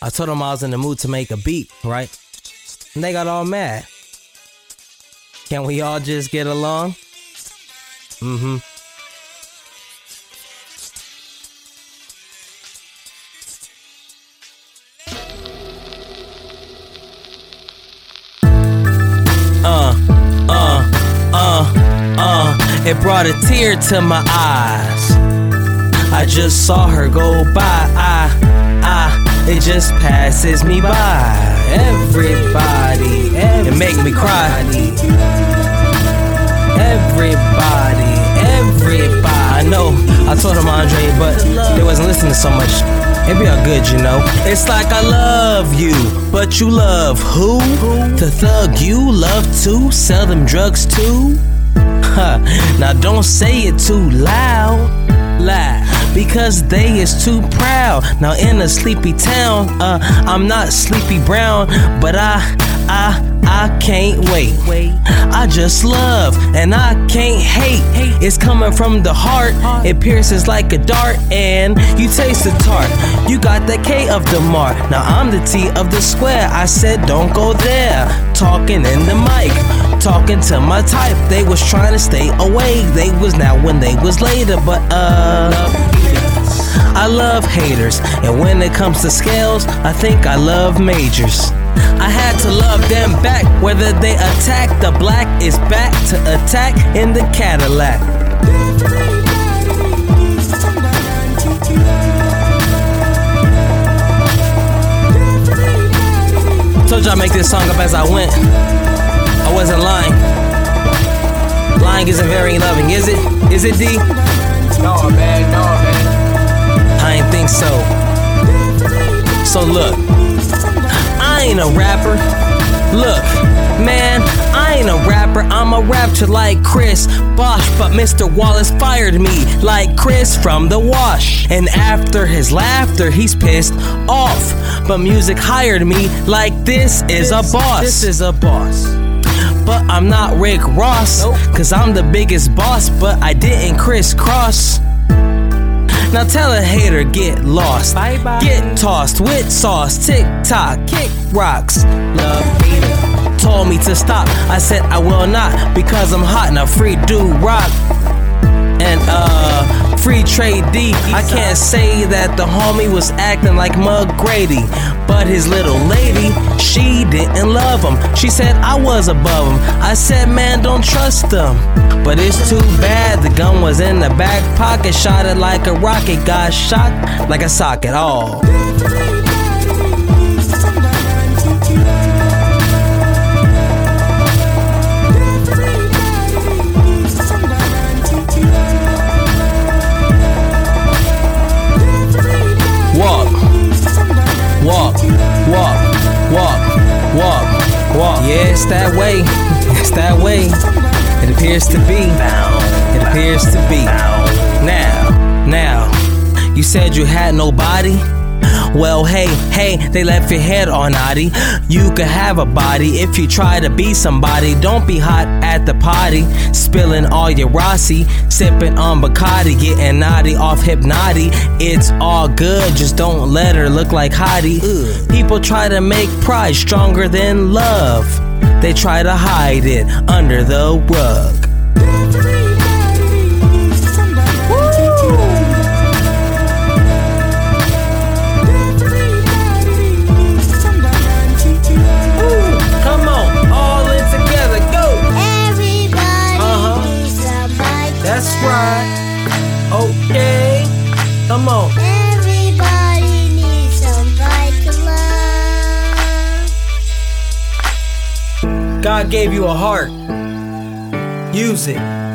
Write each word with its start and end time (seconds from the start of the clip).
I 0.00 0.10
told 0.10 0.28
them 0.28 0.42
I 0.42 0.52
was 0.52 0.62
in 0.62 0.70
the 0.70 0.78
mood 0.78 1.00
to 1.00 1.08
make 1.08 1.30
a 1.32 1.36
beat, 1.36 1.70
right? 1.82 2.08
And 2.94 3.02
they 3.02 3.12
got 3.12 3.26
all 3.26 3.44
mad. 3.44 3.84
Can 5.48 5.64
we 5.64 5.80
all 5.80 5.98
just 5.98 6.30
get 6.30 6.46
along? 6.46 6.92
Mm 8.20 8.38
hmm. 8.38 8.56
Uh, 19.64 19.94
uh, 20.48 20.90
uh, 21.34 21.74
uh, 22.18 22.86
it 22.86 23.00
brought 23.00 23.26
a 23.26 23.32
tear 23.48 23.76
to 23.76 24.00
my 24.00 24.24
eyes. 24.28 25.12
I 26.12 26.24
just 26.26 26.66
saw 26.66 26.88
her 26.88 27.08
go 27.08 27.44
by. 27.52 27.86
I, 27.96 28.47
it 29.50 29.62
just 29.62 29.92
passes 29.94 30.62
me 30.62 30.80
by. 30.80 31.58
Everybody, 31.70 33.32
it 33.34 33.76
make 33.78 33.96
me 34.04 34.12
cry. 34.12 34.60
Everybody, 36.76 38.12
everybody. 38.44 39.28
I 39.58 39.64
know 39.68 39.94
I 40.28 40.34
told 40.34 40.56
him 40.56 40.68
Andre, 40.68 41.10
but 41.18 41.38
they 41.76 41.82
wasn't 41.82 42.08
listening 42.08 42.34
so 42.34 42.50
much. 42.50 42.70
It 43.28 43.38
be 43.38 43.46
all 43.46 43.62
good, 43.64 43.88
you 43.88 43.98
know. 43.98 44.20
It's 44.44 44.68
like 44.68 44.86
I 44.86 45.00
love 45.02 45.72
you, 45.74 45.94
but 46.30 46.60
you 46.60 46.70
love 46.70 47.18
who? 47.20 47.58
The 48.16 48.30
thug 48.30 48.78
you 48.78 49.00
love 49.10 49.44
to 49.64 49.90
sell 49.90 50.26
them 50.26 50.44
drugs 50.44 50.84
too. 50.86 51.36
Huh. 51.74 52.38
Now 52.78 52.92
don't 52.92 53.24
say 53.24 53.62
it 53.62 53.78
too 53.78 54.10
loud, 54.10 54.78
loud, 55.40 55.97
because 56.18 56.64
they 56.64 56.98
is 56.98 57.24
too 57.24 57.40
proud. 57.42 58.02
Now 58.20 58.32
in 58.32 58.60
a 58.60 58.68
sleepy 58.68 59.12
town, 59.12 59.68
uh, 59.80 60.00
I'm 60.26 60.48
not 60.48 60.72
sleepy 60.72 61.24
brown, 61.24 61.68
but 62.00 62.16
I, 62.16 62.42
I, 62.88 63.38
I 63.44 63.78
can't 63.78 64.28
wait. 64.28 64.56
I 65.30 65.46
just 65.46 65.84
love 65.84 66.36
and 66.56 66.74
I 66.74 66.94
can't 67.06 67.40
hate. 67.40 67.84
It's 68.20 68.36
coming 68.36 68.72
from 68.72 69.04
the 69.04 69.14
heart. 69.14 69.54
It 69.86 70.00
pierces 70.00 70.48
like 70.48 70.72
a 70.72 70.78
dart, 70.78 71.18
and 71.30 71.78
you 72.00 72.08
taste 72.08 72.42
the 72.42 72.54
tart. 72.66 72.90
You 73.30 73.38
got 73.38 73.68
the 73.68 73.78
K 73.84 74.08
of 74.08 74.24
the 74.32 74.40
mark. 74.40 74.76
Now 74.90 75.04
I'm 75.04 75.30
the 75.30 75.40
T 75.46 75.68
of 75.80 75.92
the 75.92 76.02
square. 76.02 76.48
I 76.50 76.66
said 76.66 77.06
don't 77.06 77.32
go 77.32 77.52
there. 77.52 78.06
Talking 78.34 78.82
in 78.84 79.00
the 79.06 79.14
mic. 79.14 79.54
Talking 80.02 80.40
to 80.50 80.60
my 80.60 80.82
type, 80.82 81.16
they 81.28 81.44
was 81.44 81.64
trying 81.70 81.92
to 81.92 81.98
stay 81.98 82.28
away. 82.38 82.82
They 82.94 83.10
was 83.20 83.36
now 83.36 83.54
when 83.64 83.78
they 83.78 83.94
was 83.96 84.20
later, 84.20 84.56
but 84.66 84.80
uh. 84.90 86.07
I 86.98 87.06
love 87.06 87.44
haters, 87.44 88.00
and 88.24 88.40
when 88.40 88.60
it 88.60 88.74
comes 88.74 89.02
to 89.02 89.10
scales, 89.10 89.64
I 89.86 89.92
think 89.92 90.26
I 90.26 90.34
love 90.34 90.80
majors. 90.80 91.52
I 92.02 92.10
had 92.10 92.36
to 92.40 92.50
love 92.50 92.80
them 92.88 93.12
back, 93.22 93.44
whether 93.62 93.92
they 94.00 94.14
attack, 94.14 94.68
the 94.82 94.90
black 94.98 95.28
is 95.40 95.56
back 95.70 95.92
to 96.08 96.16
attack 96.34 96.74
in 96.96 97.12
the 97.12 97.20
Cadillac. 97.32 98.00
Told 106.88 107.04
you 107.04 107.10
I 107.12 107.14
make 107.14 107.32
this 107.32 107.48
song 107.48 107.68
up 107.70 107.78
as 107.78 107.94
I 107.94 108.02
went. 108.12 108.32
I 108.34 109.54
wasn't 109.54 109.82
lying. 109.84 110.12
Lying 111.80 112.08
isn't 112.08 112.26
very 112.26 112.58
loving, 112.58 112.90
is 112.90 113.06
it? 113.06 113.52
Is 113.52 113.62
it 113.62 113.78
D? 113.78 113.98
No, 114.82 115.08
man, 115.10 115.42
no, 115.52 115.62
man. 115.62 115.97
Think 117.30 117.48
so. 117.48 117.68
So 119.44 119.64
look, 119.64 119.94
I 121.20 121.46
ain't 121.48 121.60
a 121.60 121.66
rapper. 121.76 122.16
Look, 122.96 123.22
man, 123.84 124.22
I 124.54 124.76
ain't 124.78 124.88
a 124.88 125.08
rapper. 125.08 125.40
I'm 125.40 125.72
a 125.72 125.80
rapper 125.80 126.26
like 126.26 126.62
Chris 126.64 127.06
Bosh, 127.36 127.68
but 127.78 127.92
Mr. 127.92 128.30
Wallace 128.30 128.70
fired 128.72 129.20
me 129.20 129.44
like 129.62 129.96
Chris 129.96 130.36
from 130.36 130.68
The 130.68 130.78
Wash. 130.78 131.50
And 131.50 131.68
after 131.68 132.26
his 132.26 132.50
laughter, 132.50 133.10
he's 133.10 133.34
pissed 133.34 133.74
off. 134.08 134.86
But 134.88 134.98
music 134.98 135.38
hired 135.38 135.86
me 135.86 136.08
like 136.26 136.64
this 136.64 137.02
is 137.10 137.30
a 137.30 137.42
boss. 137.52 137.82
This 137.82 138.04
is 138.04 138.20
a 138.20 138.32
boss. 138.32 138.86
But 139.66 139.82
I'm 139.84 140.08
not 140.08 140.38
Rick 140.40 140.64
Ross, 140.68 141.24
cause 141.54 141.72
I'm 141.72 141.92
the 141.92 142.02
biggest 142.02 142.54
boss, 142.54 142.88
but 142.88 143.22
I 143.22 143.34
didn't 143.34 143.78
crisscross. 143.78 144.80
Now 146.12 146.24
tell 146.24 146.52
a 146.52 146.60
hater 146.62 147.04
get 147.04 147.44
lost, 147.44 147.94
Bye-bye. 147.94 148.40
get 148.40 148.76
tossed 148.76 149.20
with 149.20 149.52
sauce, 149.52 150.06
tick 150.06 150.24
tock, 150.42 150.78
kick 150.86 151.10
rocks. 151.32 151.84
Love 151.84 152.44
hater 152.62 153.38
told 153.38 153.68
me 153.68 153.76
to 153.78 153.94
stop. 153.94 154.26
I 154.50 154.58
said 154.58 154.82
I 154.82 154.98
will 154.98 155.26
not 155.26 155.74
because 155.74 156.12
I'm 156.12 156.22
hot 156.22 156.46
and 156.48 156.54
now. 156.56 156.66
Free 156.66 156.96
do 157.06 157.20
rock 157.38 157.70
and 158.80 159.00
uh 159.08 159.87
free 160.02 160.22
trade 160.22 160.64
D. 160.72 160.92
I 161.14 161.22
can't 161.28 161.56
say 161.56 162.04
that 162.06 162.36
the 162.36 162.44
homie 162.44 162.92
was 162.92 163.10
acting 163.12 163.56
like 163.56 163.78
Mug 163.78 164.08
Grady, 164.18 164.64
but 165.06 165.26
his 165.26 165.46
little 165.46 165.78
lady, 165.86 166.28
she 166.58 167.04
didn't 167.08 167.52
love 167.52 167.82
him. 167.82 167.96
She 168.14 168.28
said 168.28 168.56
I 168.56 168.74
was 168.80 169.08
above 169.08 169.52
him. 169.52 169.58
I 169.80 169.94
said, 169.94 170.28
man, 170.28 170.62
don't 170.62 170.84
trust 170.84 171.30
him. 171.32 171.56
But 172.04 172.18
it's 172.18 172.48
too 172.50 172.60
bad 172.80 173.22
the 173.22 173.34
gun 173.36 173.62
was 173.62 173.80
in 173.80 174.00
the 174.00 174.10
back 174.10 174.42
pocket, 174.58 174.94
shot 174.94 175.26
it 175.26 175.36
like 175.36 175.66
a 175.66 175.72
rocket, 175.74 176.26
got 176.26 176.52
shot 176.52 176.90
like 177.30 177.42
a 177.42 177.48
sock 177.48 177.68
socket. 177.68 177.90
Oh. 177.94 179.37
It's 199.88 199.96
that 199.96 200.22
way. 200.22 200.44
It 201.24 201.34
appears 201.34 201.66
to 201.68 201.78
be. 201.88 202.04
It 202.94 203.08
appears 203.08 203.42
to 203.44 203.58
be. 203.70 203.86
Now, 204.66 205.46
now, 205.48 206.52
you 206.54 206.62
said 206.62 206.94
you 206.94 207.06
had 207.06 207.34
nobody. 207.34 207.96
Well, 208.78 209.06
hey, 209.06 209.28
hey, 209.50 209.88
they 209.88 210.04
left 210.04 210.30
your 210.30 210.42
head 210.42 210.68
on 210.68 210.92
naughty. 210.92 211.30
You 211.70 211.90
could 211.94 212.04
have 212.04 212.36
a 212.38 212.44
body 212.44 213.00
if 213.00 213.16
you 213.16 213.26
try 213.26 213.60
to 213.60 213.70
be 213.70 213.94
somebody. 213.94 214.54
Don't 214.60 214.86
be 214.86 214.98
hot 214.98 215.26
at 215.42 215.64
the 215.64 215.72
party, 215.76 216.24
spilling 216.52 217.06
all 217.06 217.30
your 217.30 217.48
Rossi, 217.48 218.04
sipping 218.28 218.76
on 218.76 219.00
Bacardi, 219.00 219.58
getting 219.58 220.00
naughty 220.00 220.36
off 220.36 220.60
Hpnotiq. 220.60 221.30
It's 221.62 221.92
all 221.92 222.28
good, 222.28 222.76
just 222.76 222.98
don't 222.98 223.32
let 223.32 223.56
her 223.56 223.70
look 223.70 223.92
like 223.92 224.12
Hottie. 224.12 224.60
People 225.10 225.40
try 225.40 225.66
to 225.66 225.80
make 225.80 226.10
pride 226.20 226.56
stronger 226.56 227.08
than 227.08 227.54
love. 227.54 228.27
They 228.60 228.72
try 228.72 229.02
to 229.02 229.12
hide 229.14 229.64
it 229.64 229.86
under 230.08 230.42
the 230.42 230.78
rug. 230.88 231.34
Come 242.82 243.06
on, 243.08 243.52
all 243.52 243.86
in 243.90 244.04
together, 244.10 244.58
go! 244.72 244.86
Everybody 245.46 246.38
Uh-huh. 246.40 246.84
needs 246.84 247.22
somebody 247.22 248.00
That's 248.02 248.32
right. 248.42 248.88
Okay, 249.72 250.64
come 251.28 251.48
on. 251.48 252.07
God 258.82 259.10
gave 259.10 259.32
you 259.32 259.44
a 259.44 259.54
heart. 259.54 259.90
Use 261.34 261.66
it. 261.66 262.07